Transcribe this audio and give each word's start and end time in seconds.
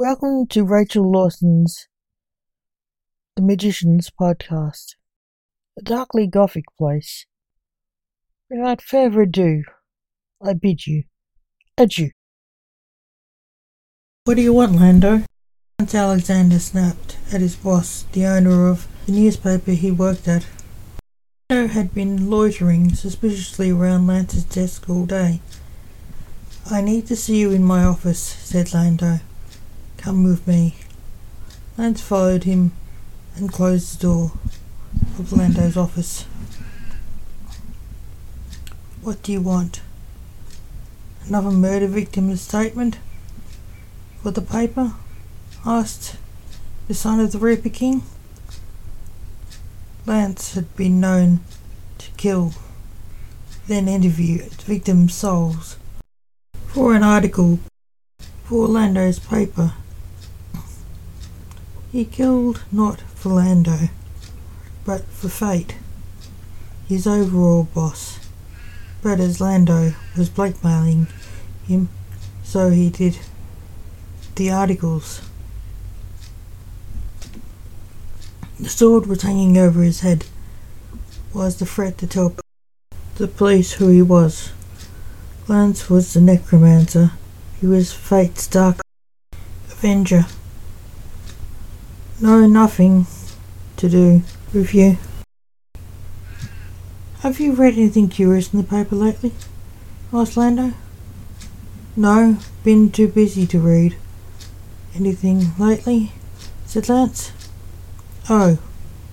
Welcome 0.00 0.46
to 0.50 0.62
Rachel 0.62 1.10
Lawson's 1.10 1.88
The 3.34 3.42
Magicians 3.42 4.08
podcast, 4.08 4.94
a 5.76 5.82
darkly 5.82 6.28
gothic 6.28 6.66
place. 6.78 7.26
Without 8.48 8.80
further 8.80 9.22
ado, 9.22 9.64
I 10.40 10.52
bid 10.52 10.86
you 10.86 11.02
adieu. 11.76 12.10
What 14.22 14.36
do 14.36 14.42
you 14.42 14.52
want, 14.52 14.76
Lando? 14.76 15.24
Lance 15.80 15.96
Alexander 15.96 16.60
snapped 16.60 17.16
at 17.32 17.40
his 17.40 17.56
boss, 17.56 18.04
the 18.12 18.24
owner 18.24 18.68
of 18.68 18.86
the 19.06 19.10
newspaper 19.10 19.72
he 19.72 19.90
worked 19.90 20.28
at. 20.28 20.46
Lando 21.50 21.72
had 21.72 21.92
been 21.92 22.30
loitering 22.30 22.94
suspiciously 22.94 23.72
around 23.72 24.06
Lance's 24.06 24.44
desk 24.44 24.88
all 24.88 25.06
day. 25.06 25.40
I 26.70 26.82
need 26.82 27.08
to 27.08 27.16
see 27.16 27.40
you 27.40 27.50
in 27.50 27.64
my 27.64 27.82
office, 27.82 28.20
said 28.20 28.72
Lando. 28.72 29.18
Come 29.98 30.24
with 30.24 30.46
me. 30.46 30.76
Lance 31.76 32.00
followed 32.00 32.44
him 32.44 32.72
and 33.36 33.52
closed 33.52 33.98
the 33.98 34.02
door 34.02 34.32
of 35.18 35.32
Lando's 35.32 35.76
office. 35.76 36.24
What 39.02 39.22
do 39.22 39.32
you 39.32 39.40
want? 39.40 39.82
Another 41.26 41.50
murder 41.50 41.88
victim's 41.88 42.40
statement? 42.40 42.98
For 44.22 44.30
the 44.30 44.40
paper? 44.40 44.94
asked 45.66 46.16
the 46.86 46.94
son 46.94 47.20
of 47.20 47.32
the 47.32 47.38
Reaper 47.38 47.68
King. 47.68 48.02
Lance 50.06 50.54
had 50.54 50.74
been 50.74 51.00
known 51.00 51.40
to 51.98 52.10
kill, 52.12 52.54
then 53.66 53.88
interview 53.88 54.48
victims' 54.64 55.14
souls 55.14 55.76
for 56.68 56.94
an 56.94 57.02
article 57.02 57.58
for 58.44 58.66
Lando's 58.66 59.18
paper. 59.18 59.74
He 61.90 62.04
killed 62.04 62.62
not 62.70 63.00
for 63.14 63.30
Lando, 63.30 63.88
but 64.84 65.04
for 65.06 65.30
fate, 65.30 65.76
his 66.86 67.06
overall 67.06 67.64
boss. 67.74 68.18
But 69.00 69.20
as 69.20 69.40
Lando 69.40 69.94
was 70.16 70.28
blackmailing 70.28 71.06
him, 71.66 71.88
so 72.44 72.70
he 72.70 72.90
did 72.90 73.18
the 74.34 74.50
articles. 74.50 75.22
The 78.60 78.68
sword 78.68 79.06
was 79.06 79.22
hanging 79.22 79.56
over 79.56 79.82
his 79.82 80.00
head, 80.00 80.26
was 81.32 81.56
the 81.56 81.66
threat 81.66 81.96
to 81.98 82.06
tell 82.06 82.34
the 83.14 83.28
police 83.28 83.72
who 83.74 83.88
he 83.88 84.02
was. 84.02 84.52
Lance 85.46 85.88
was 85.88 86.12
the 86.12 86.20
necromancer. 86.20 87.12
He 87.60 87.66
was 87.66 87.92
fate's 87.94 88.46
dark 88.46 88.80
avenger. 89.70 90.26
No, 92.20 92.48
nothing 92.48 93.06
to 93.76 93.88
do 93.88 94.22
with 94.52 94.74
you. 94.74 94.98
Have 97.20 97.38
you 97.38 97.52
read 97.52 97.74
anything 97.74 98.08
curious 98.08 98.52
in 98.52 98.60
the 98.60 98.66
paper 98.66 98.96
lately? 98.96 99.32
asked 100.12 100.36
Lando. 100.36 100.72
No, 101.94 102.38
been 102.64 102.90
too 102.90 103.06
busy 103.06 103.46
to 103.46 103.60
read. 103.60 103.96
Anything 104.96 105.52
lately? 105.60 106.10
said 106.66 106.88
Lance. 106.88 107.30
Oh, 108.28 108.58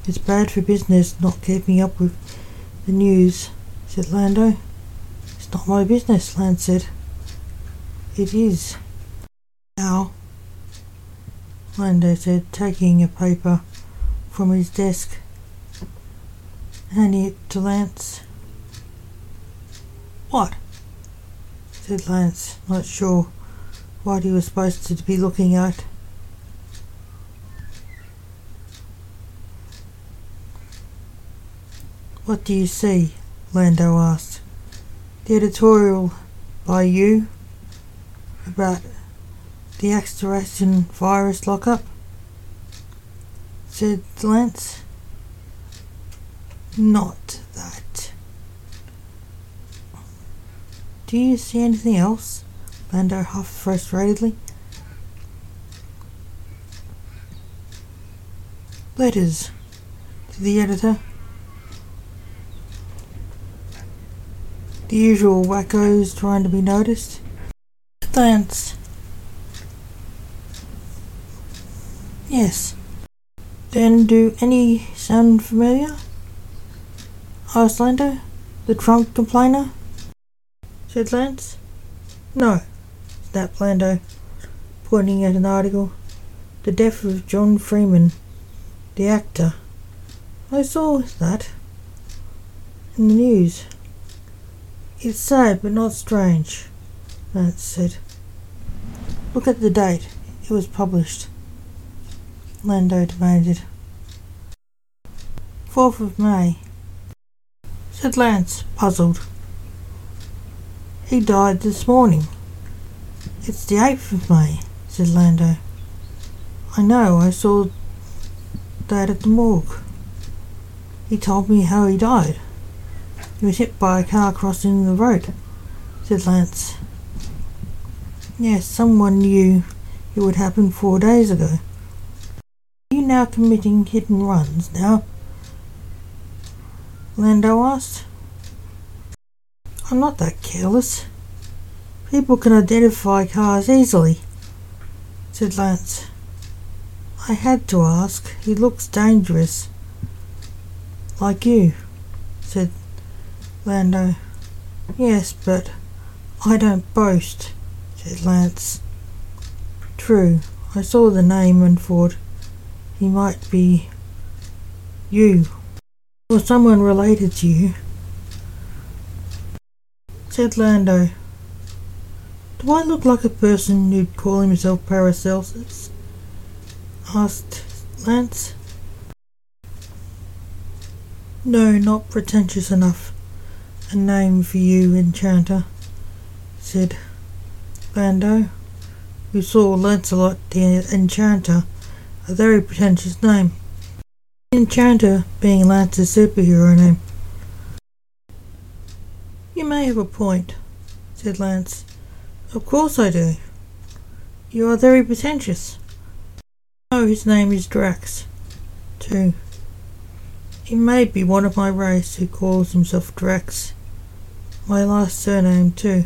it's 0.08 0.18
bad 0.18 0.50
for 0.50 0.62
business 0.62 1.20
not 1.22 1.44
keeping 1.44 1.80
up 1.80 2.00
with 2.00 2.18
the 2.88 2.92
news, 2.92 3.52
said 3.86 4.12
Lando. 4.12 4.58
It's 5.36 5.54
not 5.54 5.68
my 5.68 5.84
business, 5.84 6.40
Lance 6.40 6.64
said. 6.64 6.88
It 8.18 8.34
is. 8.34 8.78
Now, 9.78 10.12
Lando 11.78 12.16
said, 12.16 12.52
taking 12.54 13.04
a 13.04 13.08
paper 13.08 13.62
from 14.30 14.52
his 14.52 14.70
desk, 14.70 15.18
handing 16.92 17.26
it 17.26 17.50
to 17.50 17.60
Lance. 17.60 18.22
What? 20.30 20.56
said 21.72 22.08
Lance, 22.08 22.58
not 22.70 22.86
sure 22.86 23.28
what 24.04 24.24
he 24.24 24.32
was 24.32 24.46
supposed 24.46 24.86
to 24.88 25.04
be 25.04 25.18
looking 25.18 25.54
at. 25.56 25.84
What 32.26 32.44
do 32.44 32.54
you 32.54 32.68
see? 32.68 33.14
Lando 33.54 33.98
asked. 33.98 34.42
The 35.26 35.36
editorial 35.36 36.14
by 36.66 36.84
you 36.84 37.28
about 38.48 38.82
the 39.86 39.94
extraction 39.94 40.82
virus 40.94 41.46
lockup? 41.46 41.84
said 43.68 44.02
Lance. 44.24 44.82
Not 46.76 47.40
that. 47.54 48.12
Do 51.06 51.20
you 51.20 51.38
see 51.38 51.62
anything 51.62 51.98
else? 51.98 52.44
Lando 52.92 53.22
huffed 53.22 53.64
frustratedly. 53.64 54.34
Letters 58.98 59.52
to 60.32 60.42
the 60.42 60.60
editor. 60.62 60.98
The 64.88 64.96
usual 64.96 65.44
wackos 65.44 66.18
trying 66.18 66.42
to 66.42 66.50
be 66.50 66.64
noticed. 66.64 67.22
Lance. 68.16 68.76
Yes. 72.36 72.76
Then 73.72 74.06
do 74.06 74.36
any 74.42 74.90
sound 74.94 75.42
familiar? 75.46 75.96
Lando. 77.56 78.20
The 78.66 78.76
Trump 78.76 79.16
complainer? 79.16 79.70
said 80.90 81.14
Lance. 81.14 81.56
No, 82.36 82.60
snapped 83.32 83.62
Lando, 83.62 84.02
pointing 84.84 85.24
at 85.24 85.38
an 85.38 85.46
article. 85.46 85.94
The 86.64 86.74
death 86.74 87.06
of 87.06 87.26
John 87.26 87.58
Freeman, 87.58 88.12
the 88.96 89.08
actor. 89.08 89.54
I 90.52 90.62
saw 90.64 90.98
that 91.20 91.52
in 92.98 93.08
the 93.08 93.14
news. 93.14 93.64
It's 95.00 95.20
sad 95.20 95.62
but 95.62 95.72
not 95.72 95.94
strange, 95.94 96.66
Lance 97.34 97.64
said. 97.64 97.96
Look 99.34 99.48
at 99.48 99.62
the 99.62 99.70
date. 99.70 100.10
It 100.44 100.50
was 100.50 100.68
published. 100.68 101.30
Lando 102.66 103.06
demanded. 103.06 103.62
Fourth 105.66 106.00
of 106.00 106.18
May, 106.18 106.58
said 107.92 108.18
Lance, 108.18 108.64
puzzled. 108.76 109.24
He 111.06 111.20
died 111.20 111.60
this 111.62 111.88
morning. 111.88 112.24
It's 113.44 113.66
the 113.66 113.78
eighth 113.78 114.12
of 114.12 114.32
May, 114.32 114.62
said 114.88 115.10
Lando. 115.10 115.58
I 116.76 116.82
know, 116.82 117.18
I 117.18 117.30
saw 117.30 117.68
that 118.88 119.12
at 119.12 119.20
the 119.20 119.30
morgue. 119.30 119.78
He 121.08 121.18
told 121.18 121.48
me 121.48 121.62
how 121.62 121.86
he 121.86 121.98
died. 121.98 122.40
He 123.40 123.46
was 123.46 123.60
hit 123.60 123.78
by 123.78 124.00
a 124.00 124.04
car 124.04 124.34
crossing 124.34 124.88
the 124.88 124.94
road, 124.94 125.32
said 126.04 126.26
Lance. 126.26 126.78
Yes, 128.40 128.66
someone 128.66 129.20
knew 129.20 129.64
it 130.16 130.22
would 130.22 130.38
happen 130.38 130.72
four 130.72 130.98
days 130.98 131.30
ago. 131.30 131.60
Now 133.06 133.26
committing 133.26 133.86
hit 133.86 134.10
and 134.10 134.28
runs 134.28 134.74
now? 134.74 135.04
Lando 137.16 137.64
asked. 137.64 138.04
I'm 139.92 140.00
not 140.00 140.18
that 140.18 140.42
careless. 140.42 141.06
People 142.10 142.36
can 142.36 142.52
identify 142.52 143.28
cars 143.28 143.70
easily, 143.70 144.22
said 145.32 145.56
Lance. 145.56 146.08
I 147.30 147.34
had 147.34 147.68
to 147.68 147.84
ask. 147.84 148.28
He 148.42 148.56
looks 148.56 148.88
dangerous. 148.88 149.70
Like 151.22 151.46
you, 151.46 151.74
said 152.42 152.72
Lando. 153.66 154.16
Yes, 154.98 155.32
but 155.32 155.70
I 156.44 156.58
don't 156.58 156.92
boast, 156.96 157.52
said 157.98 158.26
Lance. 158.26 158.82
True, 159.96 160.40
I 160.74 160.82
saw 160.82 161.12
the 161.12 161.22
name 161.22 161.62
and 161.62 161.80
thought 161.80 162.18
he 163.00 163.08
might 163.08 163.50
be 163.50 163.90
you, 165.10 165.46
or 166.30 166.40
someone 166.40 166.82
related 166.82 167.32
to 167.34 167.48
you, 167.48 167.74
said 170.30 170.58
Lando. 170.58 171.10
Do 172.60 172.72
I 172.72 172.84
look 172.84 173.06
like 173.06 173.24
a 173.24 173.30
person 173.30 173.92
who'd 173.92 174.16
call 174.16 174.42
himself 174.42 174.86
Paracelsus? 174.86 175.90
asked 177.14 177.64
Lance. 178.08 178.54
No, 181.44 181.74
not 181.74 182.10
pretentious 182.10 182.72
enough 182.72 183.14
a 183.92 183.96
name 183.96 184.42
for 184.42 184.58
you, 184.58 184.96
Enchanter, 184.96 185.64
said 186.60 186.98
Lando, 187.96 188.50
who 189.32 189.42
saw 189.42 189.76
Lancelot 189.76 190.38
the 190.50 190.86
Enchanter, 190.92 191.66
a 192.28 192.34
very 192.34 192.60
pretentious 192.60 193.22
name. 193.22 193.52
Enchanter 194.52 195.26
being 195.40 195.68
Lance's 195.68 196.16
superhero 196.16 196.76
name. 196.76 197.00
You 199.54 199.64
may 199.66 199.86
have 199.86 199.98
a 199.98 200.06
point, 200.06 200.56
said 201.14 201.40
Lance. 201.40 201.86
Of 202.54 202.66
course 202.66 202.98
I 202.98 203.12
do. 203.12 203.36
You 204.50 204.70
are 204.70 204.78
very 204.78 205.04
pretentious. 205.04 205.78
Oh, 206.92 207.06
his 207.06 207.26
name 207.26 207.52
is 207.52 207.68
Drax, 207.68 208.26
too. 209.00 209.34
He 210.64 210.76
may 210.76 211.06
be 211.06 211.24
one 211.24 211.46
of 211.46 211.58
my 211.58 211.68
race 211.68 212.16
who 212.16 212.26
calls 212.26 212.72
himself 212.72 213.16
Drax. 213.16 213.74
My 214.68 214.84
last 214.84 215.20
surname, 215.20 215.74
too, 215.74 216.06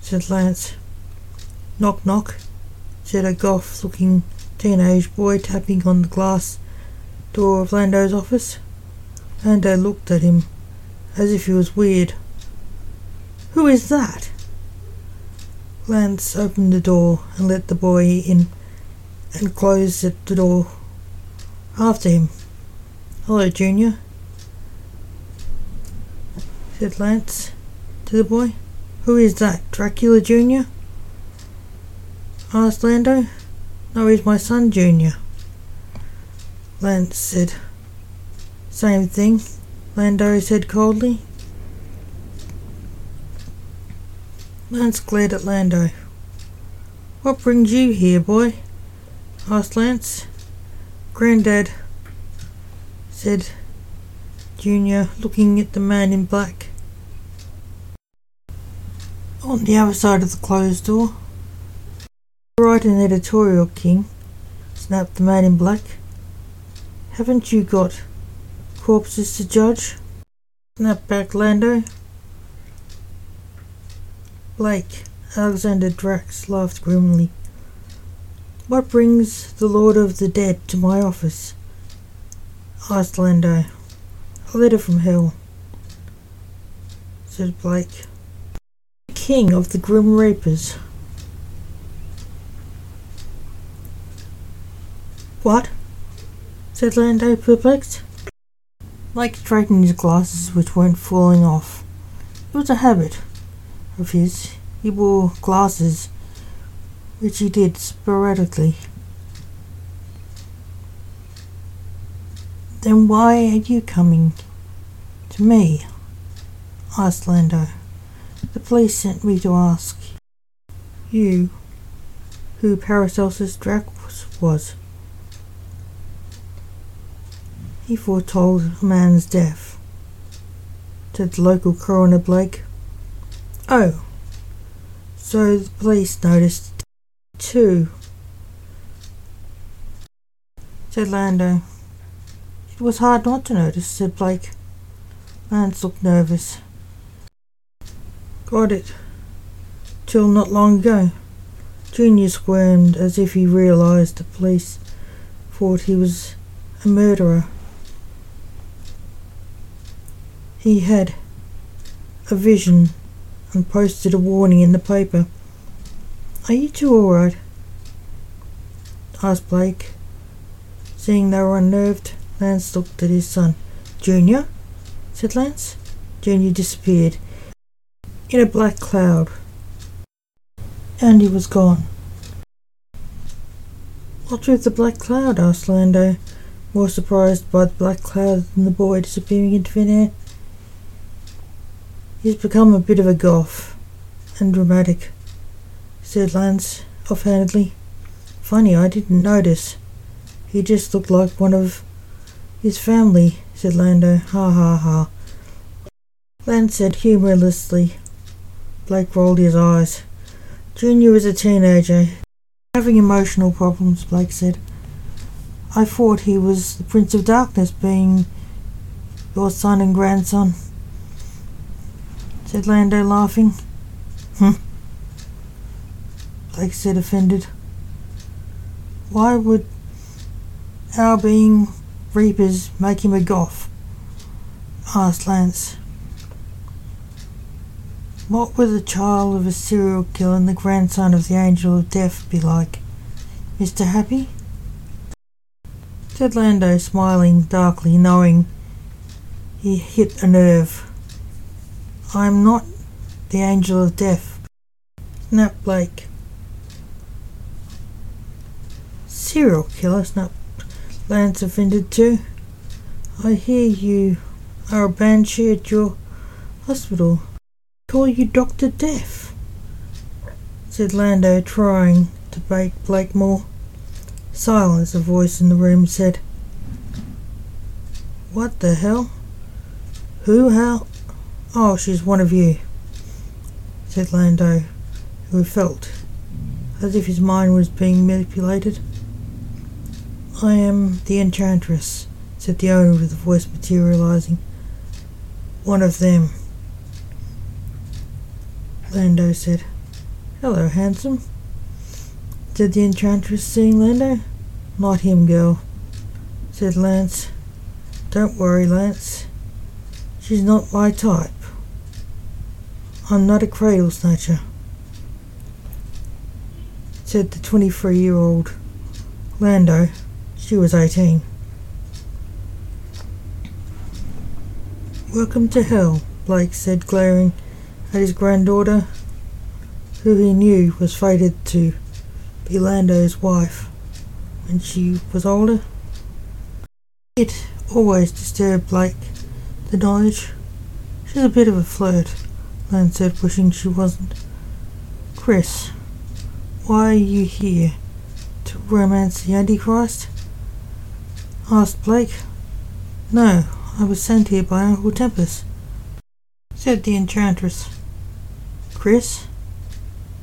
said 0.00 0.30
Lance. 0.30 0.74
Knock 1.78 2.06
knock, 2.06 2.36
said 3.04 3.26
a 3.26 3.34
goth 3.34 3.84
looking 3.84 4.22
teenage 4.62 5.12
boy 5.16 5.38
tapping 5.38 5.84
on 5.88 6.02
the 6.02 6.08
glass 6.08 6.56
door 7.32 7.62
of 7.62 7.72
Lando's 7.72 8.12
office. 8.12 8.60
Lando 9.44 9.76
looked 9.76 10.08
at 10.08 10.22
him 10.22 10.44
as 11.16 11.32
if 11.32 11.46
he 11.46 11.52
was 11.52 11.74
weird. 11.74 12.14
Who 13.54 13.66
is 13.66 13.88
that? 13.88 14.30
Lance 15.88 16.36
opened 16.36 16.72
the 16.72 16.80
door 16.80 17.24
and 17.36 17.48
let 17.48 17.66
the 17.66 17.74
boy 17.74 18.04
in 18.04 18.46
and 19.34 19.52
closed 19.52 20.04
the 20.26 20.36
door 20.36 20.68
after 21.76 22.08
him. 22.08 22.28
Hello, 23.26 23.48
Junior, 23.48 23.98
said 26.78 27.00
Lance 27.00 27.50
to 28.04 28.16
the 28.16 28.22
boy. 28.22 28.52
Who 29.06 29.16
is 29.16 29.34
that, 29.36 29.68
Dracula 29.72 30.20
Junior? 30.20 30.66
asked 32.54 32.84
Lando. 32.84 33.26
No, 33.94 34.06
he's 34.06 34.24
my 34.24 34.38
son, 34.38 34.70
Junior. 34.70 35.16
Lance 36.80 37.16
said. 37.18 37.52
Same 38.70 39.06
thing, 39.06 39.42
Lando 39.94 40.40
said 40.40 40.66
coldly. 40.66 41.18
Lance 44.70 44.98
glared 44.98 45.34
at 45.34 45.44
Lando. 45.44 45.90
What 47.20 47.40
brings 47.40 47.70
you 47.70 47.92
here, 47.92 48.18
boy? 48.18 48.54
asked 49.50 49.76
Lance. 49.76 50.26
Grandad, 51.12 51.70
said 53.10 53.50
Junior, 54.56 55.10
looking 55.20 55.60
at 55.60 55.74
the 55.74 55.80
man 55.80 56.14
in 56.14 56.24
black. 56.24 56.68
On 59.44 59.64
the 59.64 59.76
other 59.76 59.92
side 59.92 60.22
of 60.22 60.30
the 60.30 60.38
closed 60.38 60.86
door. 60.86 61.14
Write 62.62 62.84
an 62.84 63.00
editorial, 63.00 63.66
King, 63.74 64.04
snapped 64.72 65.16
the 65.16 65.24
man 65.24 65.44
in 65.44 65.56
black. 65.56 65.80
Haven't 67.14 67.50
you 67.50 67.64
got 67.64 68.04
corpses 68.80 69.36
to 69.36 69.48
judge? 69.48 69.96
Snapped 70.76 71.08
back 71.08 71.34
Lando. 71.34 71.82
Blake, 74.56 75.02
Alexander 75.36 75.90
Drax 75.90 76.48
laughed 76.48 76.82
grimly. 76.82 77.30
What 78.68 78.88
brings 78.88 79.52
the 79.54 79.66
Lord 79.66 79.96
of 79.96 80.18
the 80.18 80.28
Dead 80.28 80.60
to 80.68 80.76
my 80.76 81.00
office? 81.00 81.54
asked 82.88 83.18
Lando. 83.18 83.64
A 84.54 84.56
letter 84.56 84.78
from 84.78 85.00
hell, 85.00 85.34
said 87.26 87.60
Blake. 87.60 88.04
King 89.14 89.52
of 89.52 89.70
the 89.70 89.78
Grim 89.78 90.14
Reapers. 90.14 90.76
What? 95.42 95.70
said 96.72 96.96
Lando, 96.96 97.34
perplexed. 97.34 98.02
Blake 99.12 99.34
straightened 99.34 99.82
his 99.84 99.92
glasses, 99.92 100.54
which 100.54 100.76
weren't 100.76 100.98
falling 100.98 101.44
off. 101.44 101.82
It 102.54 102.56
was 102.56 102.70
a 102.70 102.76
habit 102.76 103.20
of 103.98 104.12
his. 104.12 104.54
He 104.82 104.90
wore 104.90 105.32
glasses, 105.40 106.08
which 107.18 107.38
he 107.38 107.48
did 107.48 107.76
sporadically. 107.76 108.76
Then 112.82 113.08
why 113.08 113.34
are 113.34 113.56
you 113.56 113.80
coming 113.80 114.34
to 115.30 115.42
me? 115.42 115.86
asked 116.96 117.26
Lando. 117.26 117.66
The 118.52 118.60
police 118.60 118.96
sent 118.96 119.24
me 119.24 119.40
to 119.40 119.54
ask 119.54 119.98
you 121.10 121.50
who 122.60 122.76
Paracelsus 122.76 123.56
Drax 123.56 124.40
was. 124.40 124.74
He 127.92 127.96
foretold 127.96 128.62
a 128.80 128.84
man's 128.86 129.26
death, 129.26 129.78
said 131.12 131.32
the 131.32 131.42
local 131.42 131.74
coroner 131.74 132.18
Blake. 132.18 132.62
Oh, 133.68 134.02
so 135.14 135.58
the 135.58 135.68
police 135.72 136.24
noticed 136.24 136.72
too, 137.36 137.88
said 140.88 141.08
Lando. 141.08 141.60
It 142.72 142.80
was 142.80 142.96
hard 142.96 143.26
not 143.26 143.44
to 143.44 143.52
notice, 143.52 143.88
said 143.88 144.16
Blake. 144.16 144.52
Lance 145.50 145.84
looked 145.84 146.02
nervous. 146.02 146.60
Got 148.46 148.72
it. 148.72 148.94
Till 150.06 150.28
not 150.28 150.50
long 150.50 150.78
ago. 150.78 151.10
Junior 151.92 152.30
squirmed 152.30 152.96
as 152.96 153.18
if 153.18 153.34
he 153.34 153.46
realized 153.46 154.16
the 154.16 154.24
police 154.24 154.78
thought 155.50 155.82
he 155.82 155.94
was 155.94 156.36
a 156.86 156.88
murderer. 156.88 157.44
He 160.62 160.78
had 160.78 161.14
a 162.30 162.36
vision 162.36 162.90
and 163.52 163.68
posted 163.68 164.14
a 164.14 164.18
warning 164.18 164.60
in 164.60 164.70
the 164.70 164.78
paper. 164.78 165.26
Are 166.48 166.54
you 166.54 166.68
two 166.68 166.94
alright? 166.94 167.36
asked 169.20 169.48
Blake. 169.48 169.90
Seeing 170.96 171.30
they 171.30 171.40
were 171.40 171.58
unnerved, 171.58 172.12
Lance 172.40 172.76
looked 172.76 173.02
at 173.02 173.10
his 173.10 173.26
son. 173.26 173.56
Junior? 174.00 174.46
said 175.12 175.34
Lance. 175.34 175.76
Junior 176.20 176.52
disappeared 176.52 177.16
in 178.30 178.38
a 178.38 178.46
black 178.46 178.78
cloud. 178.78 179.30
And 181.00 181.20
he 181.20 181.26
was 181.26 181.48
gone. 181.48 181.82
What 184.28 184.46
with 184.46 184.62
the 184.62 184.70
black 184.70 184.98
cloud? 184.98 185.40
asked 185.40 185.68
Lando, 185.68 186.14
more 186.72 186.88
surprised 186.88 187.50
by 187.50 187.64
the 187.64 187.72
black 187.72 188.00
cloud 188.04 188.44
than 188.54 188.64
the 188.64 188.70
boy 188.70 189.00
disappearing 189.00 189.54
into 189.54 189.72
thin 189.72 189.88
air. 189.88 190.12
He's 192.22 192.36
become 192.36 192.72
a 192.72 192.78
bit 192.78 193.00
of 193.00 193.06
a 193.08 193.14
goth 193.14 193.76
and 194.38 194.54
dramatic, 194.54 195.10
said 196.02 196.34
Lance 196.34 196.84
offhandedly. 197.10 197.72
Funny, 198.40 198.76
I 198.76 198.86
didn't 198.86 199.22
notice. 199.22 199.76
He 200.46 200.62
just 200.62 200.94
looked 200.94 201.10
like 201.10 201.40
one 201.40 201.52
of 201.52 201.82
his 202.62 202.78
family, 202.78 203.38
said 203.54 203.74
Lando. 203.74 204.18
Ha 204.18 204.50
ha 204.52 204.76
ha. 204.76 205.08
Lance 206.46 206.76
said 206.76 206.94
humorlessly. 206.96 207.94
Blake 208.86 209.16
rolled 209.16 209.38
his 209.38 209.56
eyes. 209.56 210.02
Junior 210.76 211.16
is 211.16 211.24
a 211.24 211.32
teenager. 211.32 212.06
Having 212.74 212.98
emotional 212.98 213.50
problems, 213.50 214.04
Blake 214.04 214.30
said. 214.30 214.58
I 215.74 215.84
thought 215.84 216.20
he 216.20 216.38
was 216.38 216.76
the 216.76 216.84
Prince 216.84 217.14
of 217.14 217.24
Darkness, 217.24 217.72
being 217.72 218.26
your 219.34 219.50
son 219.50 219.80
and 219.80 219.92
grandson 219.92 220.54
said 222.52 222.66
Lando, 222.66 223.02
laughing. 223.02 223.54
Hmm. 224.36 224.50
Blake 226.54 226.74
said, 226.74 226.98
offended. 226.98 227.46
Why 229.08 229.36
would 229.36 229.64
our 230.98 231.16
being 231.16 231.68
reapers 232.12 232.68
make 232.78 233.06
him 233.06 233.14
a 233.14 233.22
goth? 233.22 233.70
asked 234.94 235.26
Lance. 235.26 235.78
What 238.28 238.58
would 238.58 238.68
the 238.68 238.82
child 238.82 239.36
of 239.36 239.46
a 239.46 239.52
serial 239.52 240.06
killer 240.12 240.36
and 240.36 240.46
the 240.46 240.52
grandson 240.52 241.14
of 241.14 241.28
the 241.28 241.36
Angel 241.36 241.78
of 241.78 241.88
Death 241.88 242.28
be 242.28 242.38
like? 242.38 242.80
Mr. 243.58 243.86
Happy? 243.86 244.28
said 246.08 246.36
Lando, 246.36 246.76
smiling 246.76 247.44
darkly, 247.44 247.96
knowing 247.96 248.44
he 249.62 249.76
hit 249.76 250.22
a 250.22 250.26
nerve. 250.26 250.91
I'm 252.14 252.44
not 252.44 252.66
the 253.30 253.40
angel 253.40 253.82
of 253.84 253.96
death. 253.96 254.38
Snapped 255.30 255.64
Blake. 255.64 256.08
Serial 259.06 259.62
killer, 259.62 260.04
snapped 260.04 260.34
Lance 261.08 261.40
offended 261.40 261.90
too. 261.90 262.18
I 263.24 263.32
hear 263.32 263.66
you 263.66 264.18
are 264.70 264.84
a 264.84 264.88
banshee 264.90 265.52
at 265.52 265.70
your 265.70 265.96
hospital. 266.66 267.20
Call 267.88 268.06
you 268.06 268.26
Dr. 268.26 268.68
Death. 268.68 269.34
said 270.68 270.92
Lando, 270.92 271.40
trying 271.40 272.08
to 272.30 272.40
bait 272.40 272.72
Blake 272.84 273.14
more. 273.14 273.46
Silence, 274.32 274.94
a 274.94 274.98
voice 274.98 275.40
in 275.40 275.48
the 275.48 275.54
room 275.54 275.86
said. 275.86 276.18
What 278.34 278.60
the 278.60 278.74
hell? 278.74 279.10
Who, 280.24 280.50
how? 280.50 280.86
Oh, 281.54 281.76
she's 281.76 282.02
one 282.02 282.22
of 282.22 282.32
you, 282.32 282.56
said 283.86 284.10
Lando, 284.10 284.62
who 285.30 285.44
felt 285.44 285.92
as 286.80 286.96
if 286.96 287.04
his 287.04 287.20
mind 287.20 287.54
was 287.54 287.68
being 287.68 288.06
manipulated. 288.06 288.78
I 290.42 290.54
am 290.54 291.00
the 291.04 291.20
Enchantress, 291.20 292.06
said 292.38 292.58
the 292.58 292.70
owner 292.70 292.92
with 292.92 293.10
the 293.10 293.16
voice 293.16 293.46
materializing. 293.46 294.38
One 295.62 295.82
of 295.82 295.98
them. 295.98 296.30
Lando 298.90 299.34
said, 299.34 299.62
Hello, 300.40 300.68
handsome, 300.68 301.20
said 302.54 302.72
the 302.72 302.82
Enchantress, 302.82 303.44
seeing 303.44 303.78
Lando. 303.78 304.22
Not 304.78 305.00
him, 305.00 305.26
girl, 305.26 305.60
said 306.50 306.76
Lance. 306.76 307.28
Don't 308.10 308.38
worry, 308.38 308.66
Lance. 308.66 309.26
She's 310.18 310.42
not 310.42 310.72
my 310.72 310.90
type. 310.90 311.30
I'm 313.12 313.26
not 313.26 313.42
a 313.42 313.46
cradle 313.46 313.90
snatcher, 313.90 314.40
said 317.04 317.30
the 317.30 317.40
23 317.40 317.98
year 317.98 318.16
old 318.16 318.54
Lando. 319.38 319.88
She 320.38 320.56
was 320.56 320.72
18. 320.72 321.20
Welcome 325.14 325.50
to 325.50 325.62
hell, 325.62 326.00
Blake 326.24 326.54
said, 326.54 326.86
glaring 326.86 327.34
at 327.92 328.00
his 328.00 328.14
granddaughter, 328.14 328.86
who 330.04 330.16
he 330.16 330.32
knew 330.32 330.74
was 330.80 330.96
fated 330.96 331.34
to 331.48 331.74
be 332.48 332.58
Lando's 332.58 333.20
wife 333.20 333.68
when 334.46 334.58
she 334.58 335.02
was 335.12 335.26
older. 335.26 335.60
It 337.16 337.46
always 337.74 338.10
disturbed 338.10 338.68
Blake, 338.68 338.96
the 339.70 339.76
knowledge. 339.76 340.30
She's 341.04 341.22
a 341.22 341.28
bit 341.28 341.46
of 341.46 341.58
a 341.58 341.62
flirt, 341.62 342.14
Lance 342.72 342.96
said, 342.96 343.22
wishing 343.22 343.50
she 343.50 343.68
wasn't. 343.68 344.14
Chris, 345.14 345.68
why 346.64 346.92
are 346.92 346.94
you 346.94 347.26
here? 347.26 347.74
To 348.46 348.58
romance 348.58 349.22
the 349.22 349.34
Antichrist? 349.34 350.08
asked 351.50 351.84
Blake. 351.84 352.14
No, 353.12 353.44
I 353.78 353.84
was 353.84 354.02
sent 354.02 354.28
here 354.28 354.42
by 354.42 354.62
Uncle 354.62 354.90
Tempest, 354.90 355.44
said 356.54 356.82
the 356.82 356.96
Enchantress. 356.96 357.68
Chris? 358.72 359.26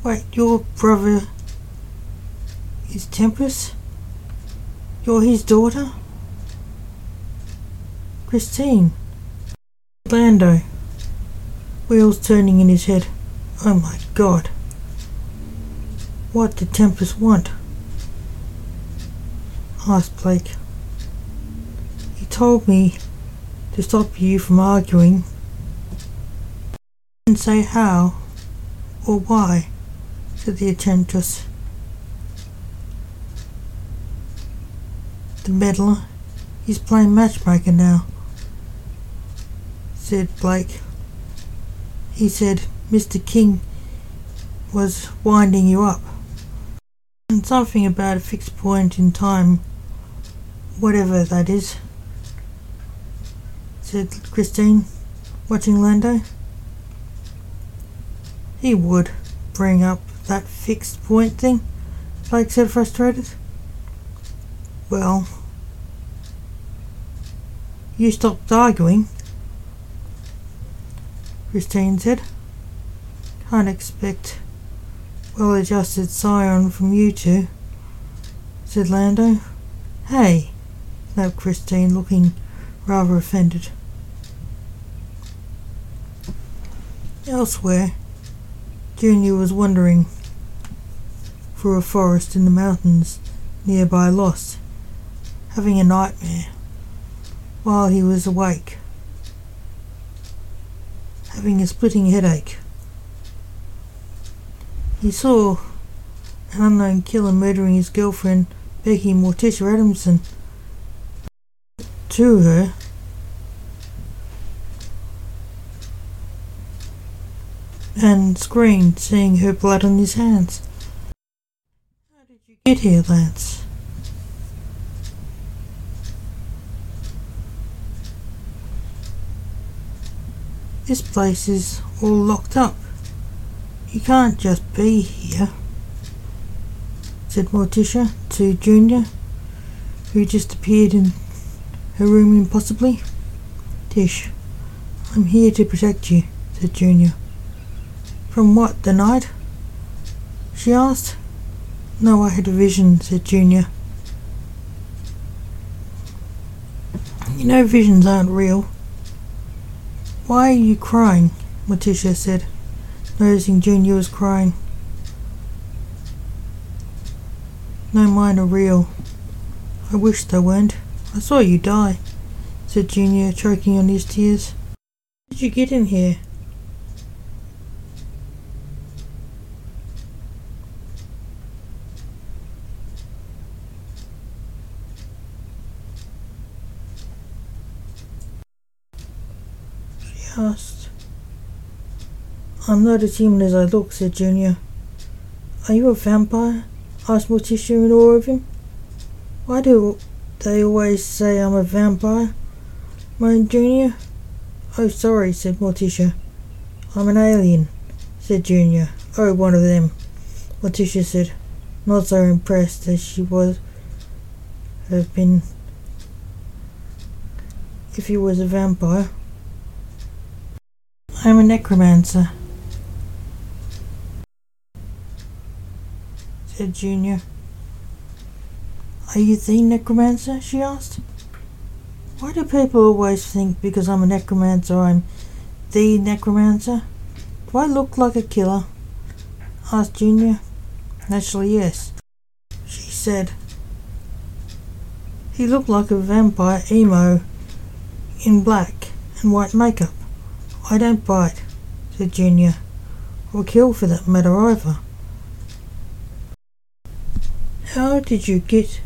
Wait, 0.04 0.24
your 0.34 0.66
brother 0.76 1.28
is 2.92 3.06
Tempest? 3.06 3.76
You're 5.06 5.22
his 5.22 5.44
daughter? 5.44 5.92
Christine. 8.26 8.92
Lando. 10.10 10.62
Wheels 11.90 12.18
turning 12.18 12.62
in 12.62 12.70
his 12.70 12.86
head. 12.86 13.08
Oh 13.66 13.74
my 13.74 14.00
god. 14.14 14.48
What 16.32 16.56
did 16.56 16.74
Tempest 16.74 17.20
want? 17.20 17.52
asked 19.88 20.16
Blake. 20.22 20.54
He 22.16 22.26
told 22.28 22.68
me 22.68 22.98
to 23.74 23.84
stop 23.84 24.22
you 24.22 24.40
from 24.40 24.60
arguing. 24.60 25.26
Didn't 27.26 27.40
say 27.40 27.64
how 27.64 28.14
or 29.06 29.20
why, 29.20 29.68
said 30.36 30.58
the 30.58 30.70
enchantress. 30.70 31.46
The 35.44 35.52
meddler, 35.52 36.04
he's 36.66 36.80
playing 36.80 37.14
matchmaker 37.14 37.74
now 37.74 38.06
said 40.10 40.28
Blake. 40.38 40.80
He 42.20 42.28
said 42.28 42.64
Mr. 42.92 43.26
King 43.26 43.62
was 44.74 45.08
winding 45.24 45.70
you 45.70 45.84
up. 45.84 46.02
And 47.30 47.46
something 47.46 47.86
about 47.86 48.18
a 48.18 48.20
fixed 48.20 48.58
point 48.58 49.00
in 49.00 49.14
time, 49.14 49.62
whatever 50.82 51.24
that 51.24 51.50
is, 51.50 51.78
said 53.82 54.10
Christine, 54.32 54.84
watching 55.48 55.82
Lando. 55.82 56.20
He 58.60 58.76
would 58.76 59.12
bring 59.54 59.82
up 59.82 60.02
that 60.28 60.44
fixed 60.44 61.02
point 61.06 61.38
thing, 61.38 61.62
Blake 62.30 62.52
said, 62.52 62.70
frustrated. 62.70 63.30
Well, 64.90 65.26
you 67.98 68.12
stopped 68.12 68.52
arguing. 68.52 69.08
Christine 71.52 71.98
said. 71.98 72.22
Can't 73.50 73.68
expect 73.68 74.38
well 75.36 75.56
adjusted 75.56 76.12
scion 76.12 76.70
from 76.70 76.94
you 76.94 77.12
two, 77.12 77.48
said 78.66 78.88
Lando. 78.88 79.40
Hey, 80.08 80.52
snapped 81.14 81.38
Christine, 81.38 81.96
looking 81.96 82.34
rather 82.86 83.16
offended. 83.16 83.70
Elsewhere, 87.28 87.94
Junior 88.96 89.34
was 89.34 89.52
wandering 89.52 90.06
through 91.56 91.78
a 91.78 91.82
forest 91.82 92.36
in 92.36 92.46
the 92.46 92.52
mountains 92.52 93.20
nearby 93.66 94.10
Lost, 94.10 94.60
having 95.50 95.80
a 95.80 95.84
nightmare 95.84 96.48
while 97.64 97.88
he 97.88 98.04
was 98.04 98.28
awake 98.28 98.78
having 101.40 101.62
a 101.62 101.68
splitting 101.68 102.08
headache. 102.08 102.58
He 105.02 105.10
saw 105.10 105.56
an 106.52 106.62
unknown 106.62 107.02
killer 107.04 107.32
murdering 107.32 107.76
his 107.76 107.90
girlfriend, 107.90 108.48
Becky 108.84 109.14
Morticia 109.14 109.74
Adamson, 109.74 110.20
to 112.10 112.40
her. 112.40 112.74
And 117.96 118.38
screamed, 118.38 119.00
seeing 119.00 119.38
her 119.38 119.54
blood 119.54 119.86
on 119.86 119.98
his 119.98 120.16
hands. 120.16 120.68
How 122.14 122.26
did 122.28 122.40
you 122.48 122.58
get 122.66 122.80
here, 122.80 123.06
Lance? 123.08 123.59
This 130.90 131.04
place 131.04 131.48
is 131.48 131.84
all 132.02 132.10
locked 132.10 132.58
up. 132.58 132.74
You 133.92 134.00
can't 134.00 134.40
just 134.40 134.64
be 134.74 135.02
here, 135.02 135.50
said 137.28 137.50
Morticia 137.50 138.10
to 138.30 138.56
Junior, 138.56 139.06
who 140.14 140.26
just 140.26 140.56
appeared 140.56 140.96
in 140.96 141.12
her 141.98 142.08
room 142.08 142.36
impossibly. 142.36 143.02
Tish, 143.92 144.32
I'm 145.14 145.26
here 145.26 145.52
to 145.52 145.64
protect 145.64 146.10
you, 146.10 146.24
said 146.54 146.74
Junior. 146.74 147.14
From 148.32 148.56
what, 148.56 148.82
the 148.82 148.92
night? 148.92 149.30
She 150.56 150.74
asked. 150.74 151.16
No, 152.02 152.24
I 152.24 152.30
had 152.30 152.48
a 152.48 152.52
vision, 152.52 153.00
said 153.00 153.26
Junior. 153.26 153.68
You 157.38 157.46
know 157.46 157.64
visions 157.68 158.08
aren't 158.08 158.32
real. 158.32 158.68
Why 160.30 160.52
are 160.52 160.54
you 160.54 160.76
crying? 160.76 161.32
Morticia 161.68 162.16
said, 162.16 162.46
noticing 163.20 163.62
Junior 163.62 163.96
was 163.96 164.08
crying. 164.08 164.54
No, 167.94 168.04
mine 168.04 168.38
are 168.38 168.46
real. 168.46 168.90
I 169.92 169.96
wish 169.96 170.26
they 170.26 170.38
weren't. 170.38 170.78
I 171.16 171.20
saw 171.20 171.40
you 171.40 171.58
die, 171.58 171.98
said 172.68 172.90
Junior, 172.90 173.32
choking 173.32 173.80
on 173.80 173.88
his 173.88 174.06
tears. 174.06 174.52
How 174.52 175.32
did 175.32 175.42
you 175.42 175.50
get 175.50 175.72
in 175.72 175.86
here? 175.86 176.18
asked. 190.40 190.90
I'm 192.68 192.79
not 192.90 193.04
as 193.04 193.18
human 193.18 193.44
as 193.44 193.54
I 193.54 193.66
look, 193.66 193.92
said 193.92 194.14
Junior. 194.14 194.58
Are 195.68 195.76
you 195.76 195.90
a 195.90 195.94
vampire? 195.94 196.66
asked 197.08 197.30
Morticia 197.30 197.76
in 197.76 197.92
awe 197.92 198.14
of 198.14 198.26
him. 198.26 198.44
Why 199.46 199.62
do 199.62 200.00
they 200.40 200.64
always 200.64 201.06
say 201.06 201.38
I'm 201.38 201.54
a 201.54 201.62
vampire? 201.62 202.34
moaned 203.20 203.52
Junior. 203.52 203.94
Oh, 204.76 204.88
sorry, 204.88 205.34
said 205.34 205.58
Morticia. 205.60 206.16
I'm 206.96 207.08
an 207.10 207.18
alien, 207.18 207.68
said 208.20 208.44
Junior. 208.44 208.90
Oh, 209.20 209.36
one 209.36 209.54
of 209.54 209.62
them. 209.62 209.92
Morticia 210.64 211.04
said, 211.04 211.32
not 211.86 212.08
so 212.08 212.24
impressed 212.24 212.88
as 212.88 213.04
she 213.04 213.22
was 213.22 213.60
have 214.90 215.14
been 215.14 215.44
if 217.96 218.08
he 218.08 218.18
was 218.18 218.40
a 218.40 218.48
vampire. 218.48 219.12
I'm 221.24 221.38
a 221.38 221.44
necromancer, 221.44 222.32
said 226.60 226.74
Junior. 226.74 227.22
Are 229.16 229.20
you 229.22 229.38
the 229.38 229.62
necromancer? 229.62 230.42
she 230.42 230.62
asked. 230.62 231.00
Why 232.20 232.34
do 232.34 232.44
people 232.44 232.82
always 232.82 233.26
think 233.26 233.62
because 233.62 233.88
I'm 233.88 234.04
a 234.04 234.06
necromancer 234.06 234.78
I'm 234.78 235.06
the 235.72 235.98
necromancer? 236.00 236.82
Do 237.50 237.58
I 237.60 237.66
look 237.66 237.98
like 237.98 238.18
a 238.18 238.22
killer? 238.22 238.66
asked 239.72 239.96
Junior. 240.00 240.42
Naturally, 241.10 241.54
yes, 241.54 241.94
she 242.66 242.92
said. 242.92 243.32
He 245.32 245.48
looked 245.48 245.70
like 245.70 245.92
a 245.92 245.96
vampire 245.96 246.62
emo 246.70 247.22
in 248.26 248.44
black 248.44 248.90
and 249.22 249.32
white 249.32 249.54
makeup. 249.54 249.94
I 250.70 250.78
don't 250.78 251.06
bite, 251.06 251.42
said 251.96 252.12
Junior, 252.12 252.56
or 253.34 253.46
kill 253.46 253.72
for 253.72 253.88
that 253.88 254.10
matter 254.10 254.38
either. 254.50 254.80
How 257.74 258.00
did 258.00 258.28
you 258.28 258.40
get 258.40 258.82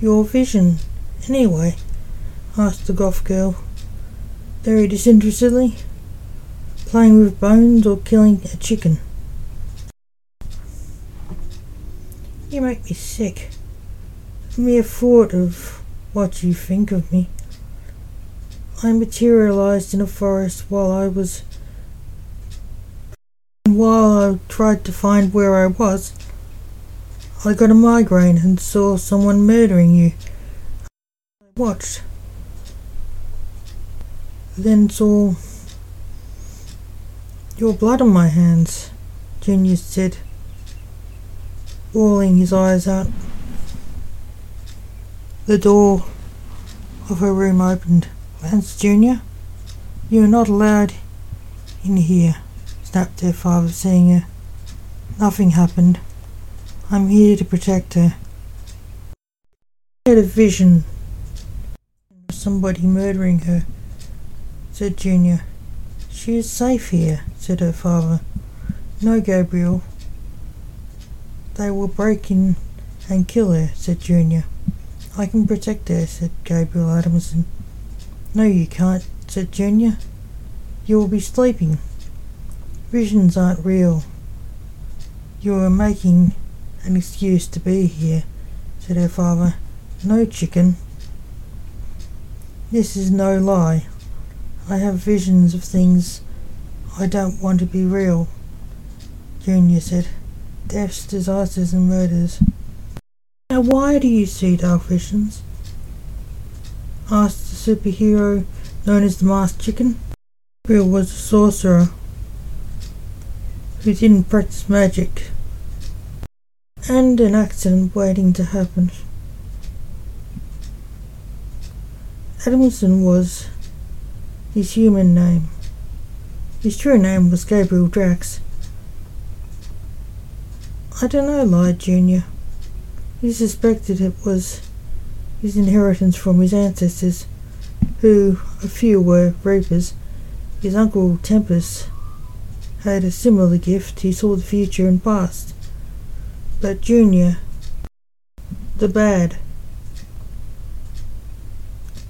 your 0.00 0.24
vision, 0.24 0.78
anyway? 1.28 1.76
asked 2.56 2.86
the 2.86 2.94
goth 2.94 3.22
girl, 3.22 3.56
very 4.62 4.88
disinterestedly. 4.88 5.74
Playing 6.86 7.18
with 7.18 7.38
bones 7.38 7.86
or 7.86 7.98
killing 7.98 8.40
a 8.50 8.56
chicken? 8.56 8.98
You 12.48 12.62
make 12.62 12.86
me 12.86 12.94
sick. 12.94 13.50
The 14.56 14.62
mere 14.62 14.82
thought 14.82 15.34
of 15.34 15.82
what 16.14 16.42
you 16.42 16.54
think 16.54 16.92
of 16.92 17.12
me. 17.12 17.28
I 18.82 18.92
materialized 18.92 19.92
in 19.92 20.00
a 20.00 20.06
forest 20.06 20.64
while 20.70 20.90
I 20.90 21.08
was. 21.08 21.42
While 23.66 24.18
I 24.18 24.38
tried 24.48 24.82
to 24.86 24.92
find 24.92 25.34
where 25.34 25.56
I 25.56 25.66
was, 25.66 26.14
I 27.46 27.52
got 27.52 27.70
a 27.70 27.74
migraine 27.74 28.38
and 28.38 28.58
saw 28.58 28.96
someone 28.96 29.42
murdering 29.42 29.94
you. 29.94 30.12
I 31.42 31.46
watched. 31.58 32.02
Then 34.56 34.88
saw 34.88 35.34
your 37.58 37.74
blood 37.74 38.00
on 38.00 38.08
my 38.08 38.28
hands, 38.28 38.90
Junior 39.42 39.76
said 39.76 40.16
bawling 41.92 42.38
his 42.38 42.52
eyes 42.52 42.88
out. 42.88 43.08
The 45.44 45.58
door 45.58 46.06
of 47.10 47.18
her 47.18 47.34
room 47.34 47.60
opened. 47.60 48.08
Lance 48.42 48.74
Junior, 48.76 49.20
you 50.08 50.24
are 50.24 50.28
not 50.28 50.48
allowed 50.48 50.94
in 51.84 51.98
here, 51.98 52.36
snapped 52.82 53.20
her 53.20 53.34
father, 53.34 53.68
seeing 53.68 54.08
her. 54.08 54.26
Nothing 55.20 55.50
happened. 55.50 56.00
I'm 56.90 57.08
here 57.08 57.34
to 57.36 57.44
protect 57.44 57.94
her. 57.94 58.14
She 60.06 60.12
had 60.12 60.18
a 60.18 60.22
vision 60.22 60.84
of 62.28 62.34
somebody 62.34 62.82
murdering 62.82 63.40
her, 63.40 63.64
said 64.70 64.98
Junior. 64.98 65.44
She 66.10 66.36
is 66.36 66.48
safe 66.48 66.90
here, 66.90 67.22
said 67.36 67.60
her 67.60 67.72
father. 67.72 68.20
No, 69.00 69.20
Gabriel, 69.20 69.82
they 71.54 71.70
will 71.70 71.88
break 71.88 72.30
in 72.30 72.56
and 73.08 73.26
kill 73.26 73.52
her, 73.52 73.70
said 73.74 74.00
Junior. 74.00 74.44
I 75.16 75.24
can 75.26 75.46
protect 75.46 75.88
her, 75.88 76.06
said 76.06 76.32
Gabriel 76.44 76.90
Adamson. 76.90 77.46
No, 78.34 78.44
you 78.44 78.66
can't, 78.66 79.06
said 79.26 79.52
Junior. 79.52 79.96
You 80.84 80.98
will 80.98 81.08
be 81.08 81.20
sleeping. 81.20 81.78
Visions 82.90 83.38
aren't 83.38 83.64
real. 83.64 84.04
You 85.40 85.54
are 85.54 85.70
making 85.70 86.34
an 86.84 86.96
excuse 86.96 87.46
to 87.48 87.60
be 87.60 87.86
here, 87.86 88.24
said 88.78 88.96
her 88.96 89.08
father. 89.08 89.54
No, 90.04 90.24
chicken. 90.24 90.76
This 92.70 92.96
is 92.96 93.10
no 93.10 93.38
lie. 93.38 93.86
I 94.68 94.76
have 94.78 94.94
visions 94.94 95.54
of 95.54 95.64
things 95.64 96.20
I 96.98 97.06
don't 97.06 97.40
want 97.40 97.60
to 97.60 97.66
be 97.66 97.84
real, 97.84 98.28
Junior 99.42 99.80
said 99.80 100.08
deaths, 100.66 101.06
disasters, 101.06 101.72
and 101.72 101.88
murders. 101.88 102.42
Now, 103.50 103.60
why 103.60 103.98
do 103.98 104.08
you 104.08 104.26
see 104.26 104.56
dark 104.56 104.82
visions? 104.82 105.42
asked 107.10 107.50
the 107.50 107.76
superhero 107.76 108.44
known 108.86 109.02
as 109.02 109.18
the 109.18 109.26
Masked 109.26 109.60
Chicken. 109.60 109.98
Bill 110.66 110.88
was 110.88 111.10
a 111.10 111.14
sorcerer 111.14 111.88
who 113.80 113.94
didn't 113.94 114.24
practice 114.24 114.68
magic, 114.68 115.30
and 116.88 117.18
an 117.18 117.34
accident 117.34 117.94
waiting 117.94 118.32
to 118.34 118.44
happen. 118.44 118.90
Adamson 122.46 123.02
was 123.02 123.48
his 124.52 124.72
human 124.72 125.14
name. 125.14 125.48
His 126.62 126.76
true 126.76 126.98
name 126.98 127.30
was 127.30 127.44
Gabriel 127.44 127.88
Drax. 127.88 128.40
I 131.00 131.06
don't 131.06 131.26
know, 131.26 131.42
lied 131.44 131.78
Junior. 131.78 132.24
He 133.20 133.32
suspected 133.32 134.00
it 134.00 134.14
was 134.24 134.60
his 135.40 135.56
inheritance 135.56 136.16
from 136.16 136.40
his 136.40 136.52
ancestors, 136.52 137.26
who, 138.00 138.38
a 138.62 138.68
few 138.68 139.00
were 139.00 139.34
reapers. 139.42 139.94
His 140.60 140.74
uncle 140.74 141.18
Tempest 141.22 141.88
had 142.80 143.04
a 143.04 143.10
similar 143.10 143.56
gift. 143.56 144.00
He 144.00 144.12
saw 144.12 144.36
the 144.36 144.42
future 144.42 144.86
and 144.86 145.02
past. 145.02 145.53
But 146.64 146.80
Junior, 146.80 147.36
the 148.78 148.88
bad, 148.88 149.36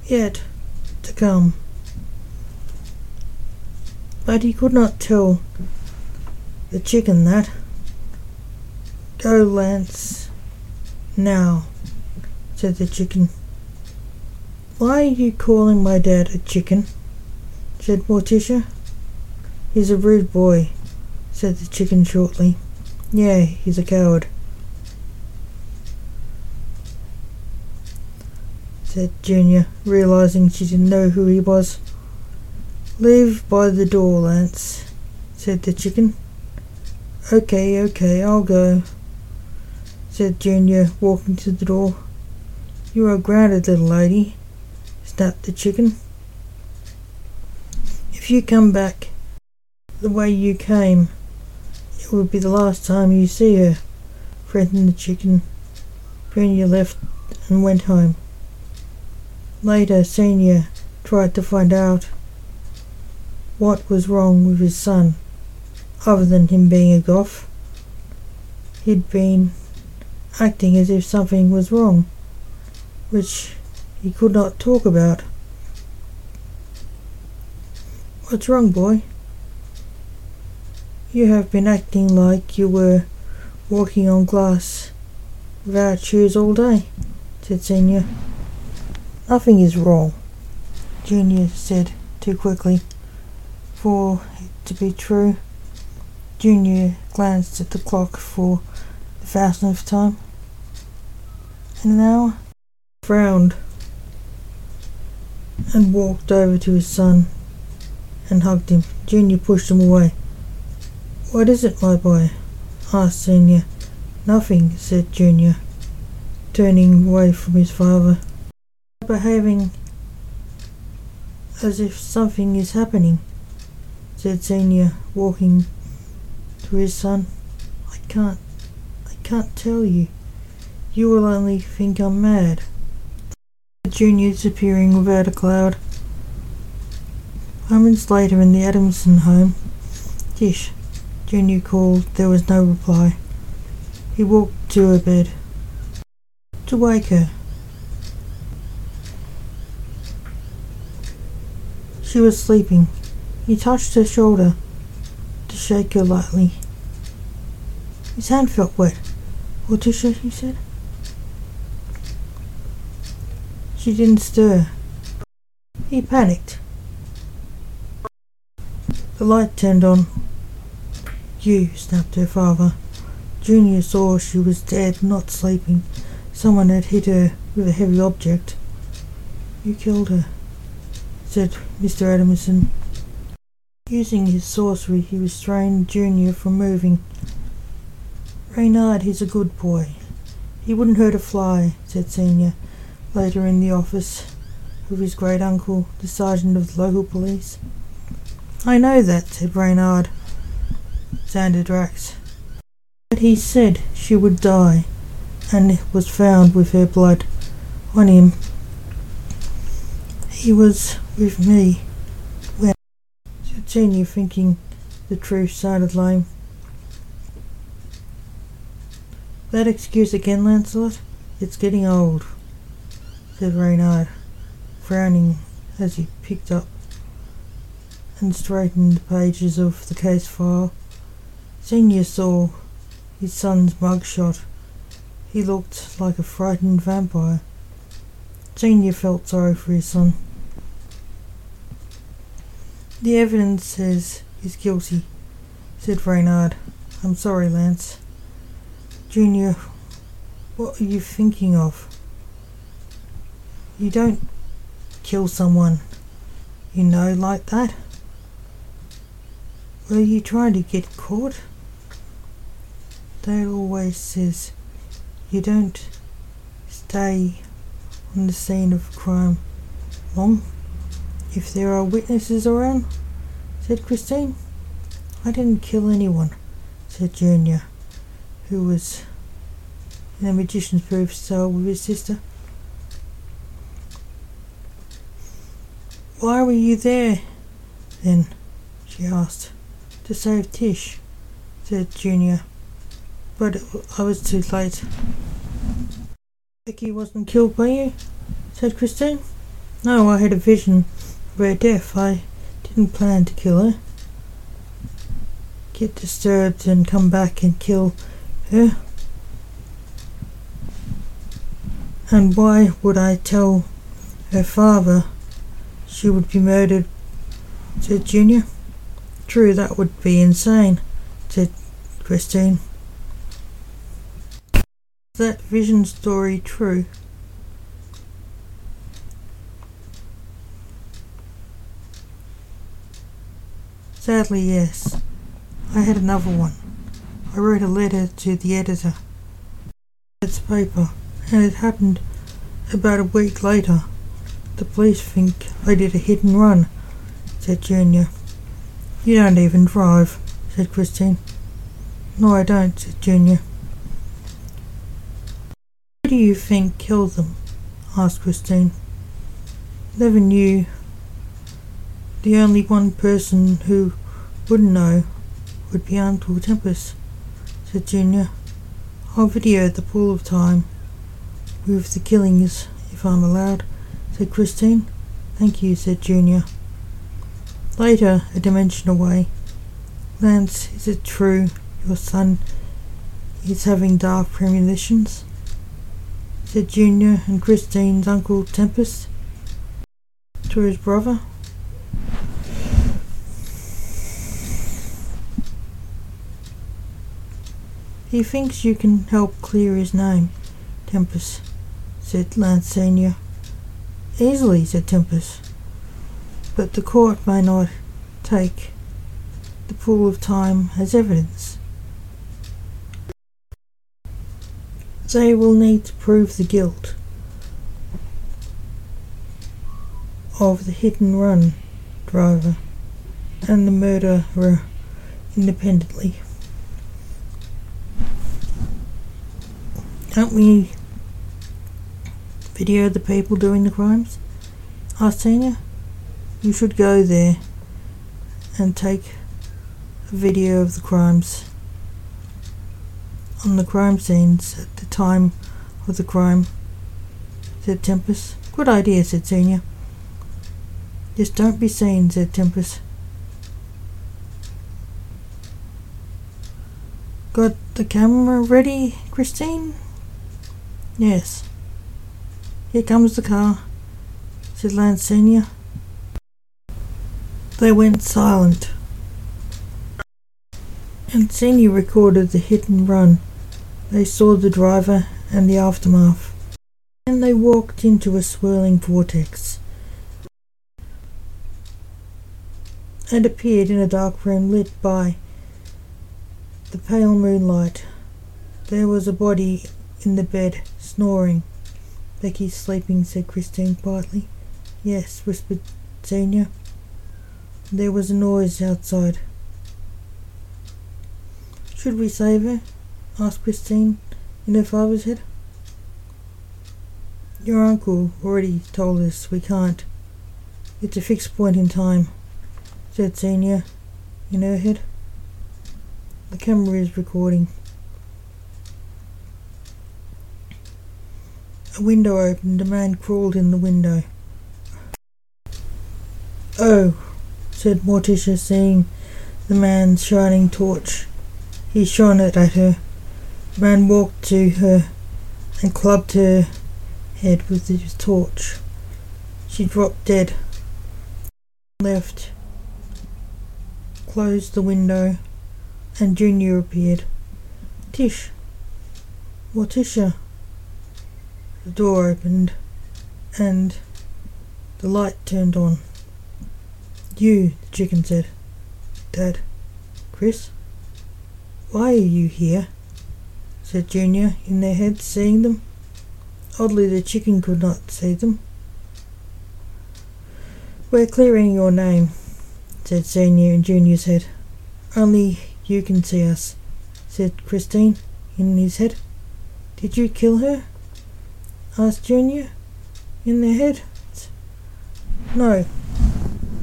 yet 0.06 0.44
to 1.02 1.12
come. 1.12 1.54
But 4.24 4.44
he 4.44 4.52
could 4.52 4.72
not 4.72 5.00
tell 5.00 5.42
the 6.70 6.78
chicken 6.78 7.24
that. 7.24 7.50
Go, 9.18 9.42
Lance. 9.42 10.30
Now, 11.16 11.64
said 12.54 12.76
the 12.76 12.86
chicken. 12.86 13.30
Why 14.78 15.00
are 15.00 15.02
you 15.02 15.32
calling 15.32 15.82
my 15.82 15.98
dad 15.98 16.32
a 16.32 16.38
chicken? 16.38 16.86
said 17.80 18.02
Morticia. 18.02 18.66
He's 19.72 19.90
a 19.90 19.96
rude 19.96 20.32
boy, 20.32 20.70
said 21.32 21.56
the 21.56 21.66
chicken 21.66 22.04
shortly. 22.04 22.54
Yeah, 23.12 23.40
he's 23.40 23.78
a 23.78 23.84
coward. 23.84 24.28
Said 28.94 29.10
Junior, 29.22 29.66
realizing 29.84 30.48
she 30.48 30.64
didn't 30.64 30.88
know 30.88 31.08
who 31.08 31.26
he 31.26 31.40
was. 31.40 31.80
Leave 33.00 33.46
by 33.48 33.68
the 33.68 33.84
door, 33.84 34.20
Lance, 34.20 34.84
said 35.34 35.62
the 35.62 35.72
chicken. 35.72 36.14
Okay, 37.32 37.82
okay, 37.82 38.22
I'll 38.22 38.44
go 38.44 38.84
said 40.14 40.38
Junior, 40.38 40.90
walking 41.00 41.34
to 41.34 41.50
the 41.50 41.64
door. 41.64 41.96
You 42.94 43.08
are 43.08 43.18
grounded, 43.18 43.66
little 43.66 43.84
lady, 43.84 44.36
snapped 45.02 45.42
the 45.42 45.50
chicken. 45.50 45.96
If 48.12 48.30
you 48.30 48.40
come 48.40 48.70
back 48.70 49.08
the 50.00 50.08
way 50.08 50.30
you 50.30 50.54
came, 50.54 51.08
it 51.98 52.12
will 52.12 52.22
be 52.22 52.38
the 52.38 52.48
last 52.48 52.86
time 52.86 53.10
you 53.10 53.26
see 53.26 53.56
her, 53.56 53.78
threatened 54.46 54.88
the 54.88 54.92
chicken. 54.92 55.42
Junior 56.32 56.68
left 56.68 56.96
and 57.48 57.64
went 57.64 57.82
home. 57.82 58.14
Later, 59.64 60.04
Senior 60.04 60.68
tried 61.04 61.34
to 61.34 61.42
find 61.42 61.72
out 61.72 62.10
what 63.58 63.88
was 63.88 64.10
wrong 64.10 64.46
with 64.46 64.58
his 64.58 64.76
son, 64.76 65.14
other 66.04 66.26
than 66.26 66.48
him 66.48 66.68
being 66.68 66.92
a 66.92 67.00
goth. 67.00 67.48
He'd 68.84 69.08
been 69.08 69.52
acting 70.38 70.76
as 70.76 70.90
if 70.90 71.02
something 71.02 71.50
was 71.50 71.72
wrong, 71.72 72.04
which 73.08 73.54
he 74.02 74.10
could 74.10 74.32
not 74.32 74.58
talk 74.58 74.84
about. 74.84 75.22
What's 78.28 78.50
wrong, 78.50 78.70
boy? 78.70 79.00
You 81.10 81.32
have 81.32 81.50
been 81.50 81.66
acting 81.66 82.14
like 82.14 82.58
you 82.58 82.68
were 82.68 83.06
walking 83.70 84.10
on 84.10 84.26
glass 84.26 84.90
without 85.64 86.00
shoes 86.00 86.36
all 86.36 86.52
day, 86.52 86.84
said 87.40 87.62
Senior. 87.62 88.04
Nothing 89.34 89.58
is 89.58 89.76
wrong, 89.76 90.14
Junior 91.02 91.48
said 91.48 91.90
too 92.20 92.36
quickly 92.36 92.82
for 93.74 94.22
it 94.38 94.48
to 94.66 94.74
be 94.74 94.92
true. 94.92 95.38
Junior 96.38 96.94
glanced 97.14 97.60
at 97.60 97.70
the 97.70 97.80
clock 97.80 98.16
for 98.16 98.62
the 99.20 99.26
thousandth 99.26 99.84
time. 99.86 100.18
And 101.82 101.98
now 101.98 102.38
frowned 103.02 103.56
and 105.74 105.92
walked 105.92 106.30
over 106.30 106.56
to 106.56 106.74
his 106.74 106.86
son 106.86 107.26
and 108.30 108.44
hugged 108.44 108.70
him. 108.70 108.84
Junior 109.04 109.38
pushed 109.38 109.68
him 109.68 109.80
away. 109.80 110.12
What 111.32 111.48
is 111.48 111.64
it, 111.64 111.82
my 111.82 111.96
boy? 111.96 112.30
asked 112.92 113.22
Senior. 113.22 113.64
Nothing, 114.26 114.76
said 114.76 115.10
Junior, 115.10 115.56
turning 116.52 117.08
away 117.08 117.32
from 117.32 117.54
his 117.54 117.72
father. 117.72 118.20
Behaving 119.06 119.70
as 121.62 121.78
if 121.78 121.98
something 121.98 122.56
is 122.56 122.72
happening, 122.72 123.18
said 124.16 124.42
Senior, 124.42 124.92
walking 125.14 125.66
to 126.62 126.76
his 126.76 126.94
son. 126.94 127.26
I 127.90 127.98
can't, 128.08 128.38
I 129.06 129.14
can't 129.22 129.54
tell 129.54 129.84
you. 129.84 130.08
You 130.94 131.10
will 131.10 131.26
only 131.26 131.58
think 131.58 132.00
I'm 132.00 132.22
mad. 132.22 132.62
Junior 133.88 134.30
disappearing 134.30 134.96
without 134.96 135.28
a 135.28 135.30
cloud. 135.30 135.76
Moments 137.68 138.10
later 138.10 138.40
in 138.40 138.52
the 138.52 138.64
Adamson 138.64 139.18
home, 139.18 139.54
Tish, 140.34 140.70
Junior 141.26 141.60
called. 141.60 142.04
There 142.14 142.28
was 142.30 142.48
no 142.48 142.64
reply. 142.64 143.16
He 144.16 144.24
walked 144.24 144.70
to 144.70 144.88
her 144.88 144.98
bed 144.98 145.30
to 146.66 146.76
wake 146.76 147.06
her. 147.06 147.30
She 152.14 152.20
was 152.20 152.40
sleeping. 152.40 152.86
He 153.44 153.56
touched 153.56 153.94
her 153.94 154.04
shoulder 154.04 154.54
to 155.48 155.56
shake 155.56 155.94
her 155.94 156.04
lightly. 156.04 156.52
His 158.14 158.28
hand 158.28 158.52
felt 158.52 158.78
wet. 158.78 158.96
Letitia, 159.68 160.12
he 160.12 160.30
said. 160.30 160.56
She 163.76 163.96
didn't 163.96 164.18
stir. 164.18 164.68
He 165.90 166.02
panicked. 166.02 166.60
The 169.18 169.24
light 169.24 169.56
turned 169.56 169.82
on. 169.82 170.06
You, 171.40 171.70
snapped 171.74 172.14
her 172.14 172.28
father. 172.28 172.74
Junior 173.40 173.82
saw 173.82 174.18
she 174.18 174.38
was 174.38 174.62
dead, 174.62 175.02
not 175.02 175.32
sleeping. 175.32 175.82
Someone 176.32 176.68
had 176.68 176.84
hit 176.84 177.06
her 177.06 177.32
with 177.56 177.66
a 177.66 177.72
heavy 177.72 177.98
object. 177.98 178.54
You 179.64 179.74
killed 179.74 180.10
her, 180.10 180.26
said 181.34 181.50
Mr. 181.82 182.14
Adamson. 182.14 182.70
Using 183.90 184.26
his 184.26 184.44
sorcery, 184.44 185.00
he 185.00 185.18
restrained 185.18 185.88
Junior 185.88 186.32
from 186.32 186.52
moving. 186.52 187.02
Reynard, 188.56 189.02
he's 189.02 189.20
a 189.20 189.26
good 189.26 189.58
boy. 189.58 189.96
He 190.64 190.74
wouldn't 190.74 190.96
hurt 190.96 191.16
a 191.16 191.18
fly, 191.18 191.74
said 191.86 192.08
Senior 192.08 192.54
later 193.14 193.44
in 193.48 193.58
the 193.58 193.72
office 193.72 194.32
of 194.88 194.98
his 194.98 195.16
great 195.16 195.42
uncle, 195.42 195.88
the 195.98 196.06
sergeant 196.06 196.56
of 196.56 196.76
the 196.76 196.82
local 196.82 197.02
police. 197.02 197.58
I 198.64 198.78
know 198.78 199.02
that, 199.02 199.26
said 199.26 199.56
Reynard. 199.56 200.10
Xander 201.26 201.64
Drax. 201.64 202.14
But 203.10 203.18
he 203.18 203.34
said 203.34 203.80
she 203.92 204.14
would 204.14 204.40
die, 204.40 204.84
and 205.52 205.80
was 205.92 206.06
found 206.06 206.54
with 206.54 206.70
her 206.70 206.86
blood 206.86 207.24
on 207.92 208.06
him. 208.06 208.34
He 210.44 210.52
was 210.52 210.98
with 211.16 211.38
me 211.38 211.80
when 212.58 212.74
Senior 213.64 214.04
thinking 214.04 214.58
the 215.08 215.16
truth 215.16 215.52
sounded 215.52 215.94
lame. 215.94 216.26
That 219.52 219.66
excuse 219.66 220.12
again, 220.12 220.44
Lancelot? 220.44 221.00
It's 221.40 221.56
getting 221.56 221.86
old 221.86 222.26
said 223.38 223.54
Reynard, 223.54 224.08
frowning 224.82 225.38
as 225.78 225.96
he 225.96 226.08
picked 226.20 226.52
up 226.52 226.66
and 228.20 228.36
straightened 228.36 228.92
the 228.92 229.00
pages 229.00 229.58
of 229.58 229.88
the 229.88 229.94
case 229.94 230.26
file. 230.26 230.74
Senior 231.62 232.04
saw 232.04 232.50
his 233.18 233.32
son's 233.32 233.72
mugshot. 233.80 234.42
He 235.32 235.42
looked 235.42 235.98
like 235.98 236.18
a 236.18 236.22
frightened 236.22 236.82
vampire. 236.82 237.40
Senior 238.56 238.92
felt 238.92 239.26
sorry 239.26 239.54
for 239.54 239.72
his 239.72 239.86
son. 239.86 240.12
The 243.04 243.18
evidence 243.18 243.66
says 243.66 244.22
he's 244.40 244.56
guilty, 244.56 245.02
said 245.76 246.06
Reynard. 246.06 246.54
I'm 247.02 247.14
sorry, 247.14 247.50
Lance. 247.50 247.98
Junior, 249.10 249.56
what 250.56 250.80
are 250.80 250.84
you 250.84 251.00
thinking 251.00 251.54
of? 251.54 251.86
You 253.78 253.90
don't 253.90 254.26
kill 255.02 255.28
someone, 255.28 255.80
you 256.72 256.82
know, 256.82 257.12
like 257.12 257.44
that. 257.46 257.74
Were 259.90 260.00
you 260.00 260.22
trying 260.22 260.54
to 260.54 260.62
get 260.62 260.96
caught? 260.96 261.42
Dale 263.20 263.54
always 263.54 263.98
says 263.98 264.52
you 265.30 265.42
don't 265.42 265.90
stay 266.68 267.34
on 268.16 268.28
the 268.28 268.32
scene 268.32 268.72
of 268.72 268.96
crime 268.96 269.36
long 270.16 270.40
if 271.36 271.52
there 271.52 271.72
are 271.72 271.84
witnesses 271.84 272.46
around, 272.46 272.84
said 273.60 273.84
Christine. 273.84 274.34
I 275.24 275.30
didn't 275.30 275.62
kill 275.62 275.90
anyone, 275.90 276.30
said 276.88 277.14
Junior, 277.14 277.62
who 278.48 278.64
was 278.64 279.04
in 280.20 280.28
a 280.28 280.32
magician's 280.32 280.82
proof 280.82 281.14
cell 281.14 281.50
with 281.50 281.66
his 281.66 281.80
sister. 281.80 282.18
Why 286.20 286.42
were 286.42 286.52
you 286.52 286.76
there 286.76 287.20
then? 288.02 288.26
she 288.86 289.06
asked. 289.06 289.50
To 290.04 290.14
save 290.14 290.52
Tish, 290.52 290.98
said 291.64 291.90
Junior. 291.90 292.42
But 293.38 293.62
I 293.98 294.02
was 294.02 294.22
too 294.22 294.42
late. 294.52 294.84
Becky 296.66 296.92
wasn't 296.92 297.28
killed 297.28 297.56
by 297.56 297.66
you? 297.68 297.92
said 298.52 298.76
Christine. 298.76 299.18
No, 299.84 300.08
I 300.08 300.18
had 300.18 300.32
a 300.32 300.36
vision 300.36 300.84
her 301.42 301.54
death. 301.54 301.96
I 301.96 302.22
didn't 302.62 302.94
plan 302.94 303.24
to 303.24 303.34
kill 303.34 303.72
her. 303.72 303.78
Get 305.72 305.94
disturbed 305.96 306.66
and 306.66 306.86
come 306.86 307.10
back 307.10 307.42
and 307.42 307.58
kill 307.58 307.94
her. 308.50 308.76
And 312.10 312.36
why 312.36 312.70
would 312.82 312.96
I 312.96 313.16
tell 313.16 313.64
her 314.30 314.44
father 314.44 315.04
she 315.86 316.10
would 316.10 316.28
be 316.28 316.38
murdered, 316.38 316.86
said 317.80 318.04
Junior. 318.04 318.44
True, 319.26 319.54
that 319.54 319.78
would 319.78 320.00
be 320.02 320.20
insane, 320.20 320.80
said 321.28 321.50
Christine. 322.02 322.58
Is 324.54 325.18
that 325.18 325.40
vision 325.42 325.84
story 325.84 326.40
true? 326.40 326.84
Sadly, 334.04 334.42
yes. 334.42 335.00
I 335.74 335.80
had 335.80 335.96
another 335.96 336.30
one. 336.30 336.52
I 337.34 337.38
wrote 337.38 337.62
a 337.62 337.66
letter 337.66 338.08
to 338.08 338.36
the 338.36 338.54
editor. 338.54 338.92
It's 340.20 340.40
paper, 340.40 340.90
and 341.32 341.42
it 341.42 341.54
happened 341.54 342.00
about 342.70 343.00
a 343.00 343.04
week 343.04 343.42
later. 343.42 343.84
The 344.56 344.66
police 344.66 345.00
think 345.00 345.46
I 345.66 345.74
did 345.74 345.94
a 345.94 345.96
hit 345.96 346.22
and 346.22 346.38
run, 346.38 346.66
said 347.38 347.62
Junior. 347.62 348.08
You 349.06 349.22
don't 349.22 349.38
even 349.38 349.64
drive, 349.64 350.18
said 350.50 350.70
Christine. 350.70 351.16
No, 352.18 352.34
I 352.34 352.42
don't, 352.42 352.78
said 352.78 353.00
Junior. 353.00 353.40
Who 356.02 356.10
do 356.10 356.16
you 356.16 356.34
think 356.34 356.76
killed 356.76 357.12
them? 357.12 357.36
asked 357.96 358.20
Christine. 358.20 358.72
Never 359.96 360.20
knew. 360.20 360.66
The 362.24 362.38
only 362.38 362.62
one 362.62 362.92
person 362.92 363.56
who 363.66 363.92
wouldn't 364.48 364.72
know 364.72 365.04
would 365.70 365.84
be 365.84 365.98
Uncle 365.98 366.40
Tempest, 366.40 366.94
said 367.66 367.86
Junior. 367.86 368.30
I'll 369.14 369.26
video 369.26 369.68
the 369.68 369.82
pool 369.82 370.10
of 370.10 370.24
time 370.24 370.64
with 371.66 371.92
the 371.92 372.00
killings 372.00 372.66
if 372.90 373.04
I'm 373.04 373.22
allowed 373.22 373.62
said 374.12 374.30
Christine. 374.30 374.86
Thank 375.36 375.62
you, 375.62 375.76
said 375.76 376.00
Junior. 376.00 376.44
Later, 377.76 378.22
a 378.34 378.40
dimension 378.40 378.88
away. 378.88 379.26
Lance, 380.22 380.74
is 380.74 380.88
it 380.88 381.04
true 381.04 381.48
your 381.86 381.96
son 381.96 382.38
is 383.46 383.64
having 383.64 383.98
dark 383.98 384.30
premonitions? 384.30 385.24
said 386.46 386.68
Junior 386.68 387.20
and 387.26 387.42
Christine's 387.42 388.08
Uncle 388.08 388.44
Tempest 388.44 389.08
to 390.48 390.60
his 390.60 390.78
brother. 390.78 391.20
He 398.14 398.22
thinks 398.22 398.64
you 398.64 398.76
can 398.76 398.98
help 399.08 399.42
clear 399.42 399.74
his 399.74 399.92
name, 399.92 400.30
Tempest, 400.86 401.42
said 402.00 402.36
Lance 402.36 402.68
Senior. 402.68 403.16
Easily, 404.20 404.64
said 404.64 404.86
Tempest. 404.86 405.50
But 406.54 406.74
the 406.74 406.80
court 406.80 407.26
may 407.26 407.42
not 407.42 407.70
take 408.22 408.70
the 409.66 409.74
pool 409.74 410.06
of 410.06 410.20
time 410.20 410.70
as 410.78 410.94
evidence. 410.94 411.58
They 415.12 415.34
will 415.34 415.54
need 415.54 415.86
to 415.86 415.92
prove 415.94 416.36
the 416.36 416.44
guilt 416.44 416.94
of 420.38 420.66
the 420.66 420.70
hit 420.70 421.00
and 421.00 421.20
run 421.20 421.54
driver 422.06 422.58
and 423.48 423.66
the 423.66 423.72
murderer 423.72 424.62
independently. 425.36 426.14
Can't 430.14 430.32
we 430.32 430.70
video 432.52 432.88
the 432.88 433.00
people 433.00 433.36
doing 433.36 433.64
the 433.64 433.70
crimes? 433.72 434.16
asked 435.00 435.22
Senior. 435.22 435.56
You 436.40 436.52
should 436.52 436.76
go 436.76 437.02
there 437.02 437.38
and 438.56 438.76
take 438.76 439.06
a 440.12 440.14
video 440.14 440.62
of 440.62 440.76
the 440.76 440.80
crimes 440.82 441.50
on 443.44 443.56
the 443.56 443.64
crime 443.64 443.98
scenes 443.98 444.56
at 444.56 444.76
the 444.76 444.86
time 444.86 445.32
of 445.88 445.96
the 445.96 446.04
crime, 446.04 446.46
said 447.62 447.82
Tempest. 447.82 448.36
Good 448.52 448.68
idea, 448.68 449.02
said 449.02 449.26
Senior. 449.26 449.62
Just 451.16 451.34
don't 451.34 451.58
be 451.58 451.66
seen, 451.66 452.08
said 452.08 452.32
Tempest. 452.32 452.80
Got 457.32 457.56
the 457.74 457.84
camera 457.84 458.42
ready, 458.42 458.94
Christine? 459.10 459.74
Yes. 460.96 461.42
Here 462.70 462.82
comes 462.82 463.16
the 463.16 463.22
car, 463.22 463.60
said 464.54 464.72
Lance 464.72 465.02
Senior. 465.02 465.46
They 467.58 467.72
went 467.72 468.02
silent. 468.02 468.70
And 471.12 471.32
Senior 471.32 471.70
recorded 471.70 472.30
the 472.30 472.38
hit 472.38 472.68
and 472.68 472.88
run. 472.88 473.18
They 473.90 474.04
saw 474.04 474.36
the 474.36 474.50
driver 474.50 475.08
and 475.32 475.50
the 475.50 475.58
aftermath. 475.58 476.32
And 477.06 477.22
they 477.22 477.34
walked 477.34 477.84
into 477.84 478.16
a 478.16 478.22
swirling 478.22 478.78
vortex. 478.78 479.58
And 483.10 483.26
appeared 483.26 483.68
in 483.68 483.78
a 483.78 483.88
dark 483.88 484.24
room 484.24 484.50
lit 484.50 484.70
by 484.80 485.16
the 486.70 486.78
pale 486.78 487.14
moonlight. 487.14 487.84
There 488.68 488.88
was 488.88 489.06
a 489.06 489.12
body 489.12 489.64
in 490.06 490.16
the 490.16 490.24
bed, 490.24 490.62
snoring. 490.78 491.42
Becky's 492.20 492.54
sleeping, 492.54 493.04
said 493.04 493.26
Christine 493.26 493.74
quietly. 493.74 494.28
Yes, 494.82 495.22
whispered 495.24 495.60
Senior. 496.02 496.48
There 497.72 497.92
was 497.92 498.10
a 498.10 498.14
noise 498.14 498.60
outside. 498.62 499.18
Should 501.74 501.98
we 501.98 502.08
save 502.08 502.42
her? 502.42 502.60
asked 503.18 503.42
Christine 503.42 503.98
in 504.46 504.54
her 504.54 504.64
father's 504.64 505.04
head. 505.04 505.20
Your 507.42 507.64
uncle 507.64 508.10
already 508.24 508.60
told 508.72 509.00
us 509.00 509.30
we 509.30 509.40
can't. 509.40 509.84
It's 510.80 510.96
a 510.96 511.02
fixed 511.02 511.36
point 511.36 511.56
in 511.56 511.68
time, 511.68 512.08
said 512.92 513.16
Senior 513.16 513.64
in 514.32 514.42
her 514.42 514.56
head. 514.56 514.80
The 516.30 516.38
camera 516.38 516.78
is 516.78 516.96
recording. 516.96 517.48
A 521.76 521.82
window 521.82 522.18
opened. 522.18 522.60
A 522.60 522.64
man 522.64 522.94
crawled 522.94 523.34
in 523.34 523.50
the 523.50 523.56
window. 523.56 524.04
Oh, 526.58 526.94
said 527.50 527.80
Morticia, 527.80 528.38
seeing 528.38 528.84
the 529.48 529.56
man's 529.56 530.04
shining 530.04 530.48
torch. 530.48 531.06
He 531.72 531.84
shone 531.84 532.20
it 532.20 532.36
at 532.36 532.52
her. 532.52 532.76
The 533.54 533.60
man 533.60 533.88
walked 533.88 534.22
to 534.26 534.50
her 534.50 534.88
and 535.62 535.74
clubbed 535.74 536.12
her 536.12 536.46
head 537.16 537.48
with 537.48 537.66
his 537.66 537.94
torch. 537.94 538.58
She 539.48 539.64
dropped 539.64 540.04
dead. 540.04 540.34
Left. 541.80 542.30
Closed 544.06 544.54
the 544.54 544.62
window, 544.62 545.16
and 545.98 546.16
Junior 546.16 546.58
appeared. 546.58 547.02
Tish. 547.90 548.30
Morticia. 549.52 550.14
The 551.64 551.70
door 551.70 552.10
opened 552.10 552.52
and 553.38 553.76
the 554.78 554.88
light 554.88 555.16
turned 555.24 555.56
on. 555.56 555.78
You, 557.16 557.52
the 557.62 557.66
chicken 557.70 558.04
said. 558.04 558.26
Dad. 559.12 559.38
Chris? 560.12 560.50
Why 561.70 561.92
are 561.92 561.96
you 561.96 562.28
here? 562.28 562.68
said 563.62 563.88
Junior 563.88 564.36
in 564.46 564.60
their 564.60 564.74
heads, 564.74 565.02
seeing 565.02 565.42
them. 565.42 565.62
Oddly, 566.58 566.86
the 566.86 567.00
chicken 567.00 567.40
could 567.40 567.62
not 567.62 567.90
see 567.90 568.14
them. 568.14 568.40
We're 570.90 571.06
clearing 571.06 571.54
your 571.54 571.70
name, 571.70 572.10
said 572.84 573.06
Senior 573.06 573.54
in 573.54 573.62
Junior's 573.62 574.04
head. 574.04 574.26
Only 574.94 575.38
you 575.64 575.82
can 575.82 576.04
see 576.04 576.28
us, 576.28 576.56
said 577.08 577.44
Christine 577.46 577.96
in 578.36 578.58
his 578.58 578.76
head. 578.76 578.96
Did 579.76 579.96
you 579.96 580.08
kill 580.08 580.38
her? 580.38 580.64
Asked 581.76 582.04
Junior 582.04 582.50
in 583.26 583.40
their 583.40 583.54
head. 583.54 583.82
No, 585.34 585.64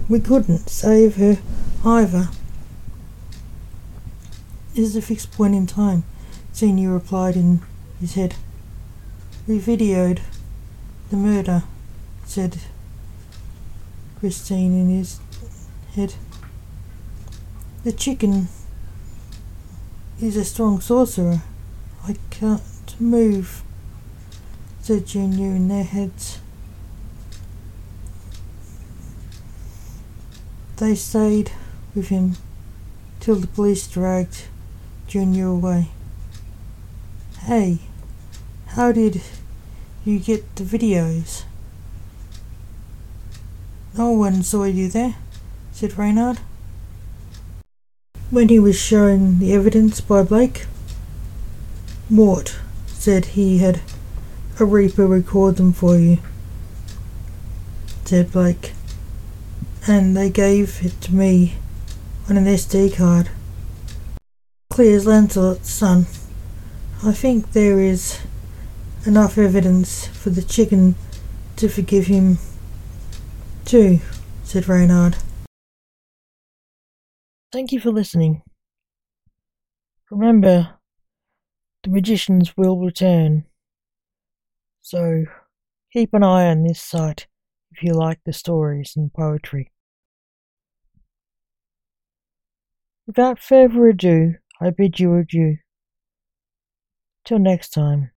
we 0.07 0.19
couldn't 0.19 0.69
save 0.69 1.17
her 1.17 1.37
either. 1.85 2.29
This 4.73 4.89
is 4.89 4.95
a 4.95 5.01
fixed 5.01 5.31
point 5.33 5.53
in 5.53 5.67
time, 5.67 6.03
Senior 6.53 6.93
replied 6.93 7.35
in 7.35 7.61
his 7.99 8.13
head. 8.13 8.35
We 9.47 9.59
videoed 9.59 10.21
the 11.09 11.17
murder, 11.17 11.63
said 12.25 12.57
Christine 14.19 14.79
in 14.79 14.89
his 14.89 15.19
head. 15.95 16.13
The 17.83 17.91
chicken 17.91 18.47
is 20.21 20.37
a 20.37 20.45
strong 20.45 20.79
sorcerer. 20.79 21.41
I 22.07 22.15
can't 22.29 22.95
move 22.99 23.63
said 24.81 25.05
Junior 25.05 25.55
in 25.55 25.67
their 25.67 25.83
heads. 25.83 26.39
They 30.77 30.95
stayed 30.95 31.51
with 31.93 32.07
him 32.07 32.37
till 33.19 33.35
the 33.35 33.45
police 33.45 33.87
dragged 33.87 34.45
Junior 35.07 35.47
away. 35.47 35.89
Hey, 37.41 37.79
how 38.69 38.91
did 38.91 39.21
you 40.03 40.17
get 40.17 40.55
the 40.55 40.63
videos? 40.63 41.43
No 43.95 44.11
one 44.11 44.41
saw 44.41 44.63
you 44.63 44.89
there, 44.89 45.15
said 45.71 45.97
Reynard. 45.97 46.39
When 48.31 48.49
he 48.49 48.57
was 48.57 48.79
shown 48.79 49.37
the 49.37 49.53
evidence 49.53 50.01
by 50.01 50.23
Blake, 50.23 50.65
Mort 52.09 52.57
said 52.87 53.25
he 53.25 53.59
had 53.59 53.81
a 54.61 54.65
Reaper 54.65 55.07
record 55.07 55.55
them 55.55 55.73
for 55.73 55.97
you, 55.97 56.19
said 58.05 58.31
Blake. 58.31 58.73
And 59.87 60.15
they 60.15 60.29
gave 60.29 60.85
it 60.85 61.01
to 61.01 61.15
me 61.15 61.55
on 62.29 62.37
an 62.37 62.45
SD 62.45 62.95
card. 62.95 63.31
Clear 64.69 64.95
as 64.95 65.07
Lancelot's 65.07 65.71
son. 65.71 66.05
I 67.03 67.11
think 67.11 67.53
there 67.53 67.79
is 67.79 68.19
enough 69.03 69.39
evidence 69.39 70.05
for 70.05 70.29
the 70.29 70.43
chicken 70.43 70.93
to 71.55 71.67
forgive 71.67 72.05
him 72.05 72.37
too, 73.65 73.99
said 74.43 74.69
Reynard. 74.69 75.17
Thank 77.51 77.71
you 77.71 77.79
for 77.79 77.89
listening. 77.89 78.43
Remember, 80.11 80.75
the 81.81 81.89
magicians 81.89 82.55
will 82.55 82.77
return. 82.77 83.45
So 84.91 85.23
keep 85.93 86.13
an 86.13 86.21
eye 86.21 86.49
on 86.49 86.63
this 86.63 86.81
site 86.81 87.25
if 87.71 87.81
you 87.81 87.93
like 87.93 88.19
the 88.25 88.33
stories 88.33 88.91
and 88.97 89.09
poetry. 89.13 89.71
Without 93.07 93.39
further 93.39 93.87
ado, 93.87 94.33
I 94.59 94.69
bid 94.71 94.99
you 94.99 95.15
adieu. 95.15 95.59
Till 97.23 97.39
next 97.39 97.69
time. 97.69 98.11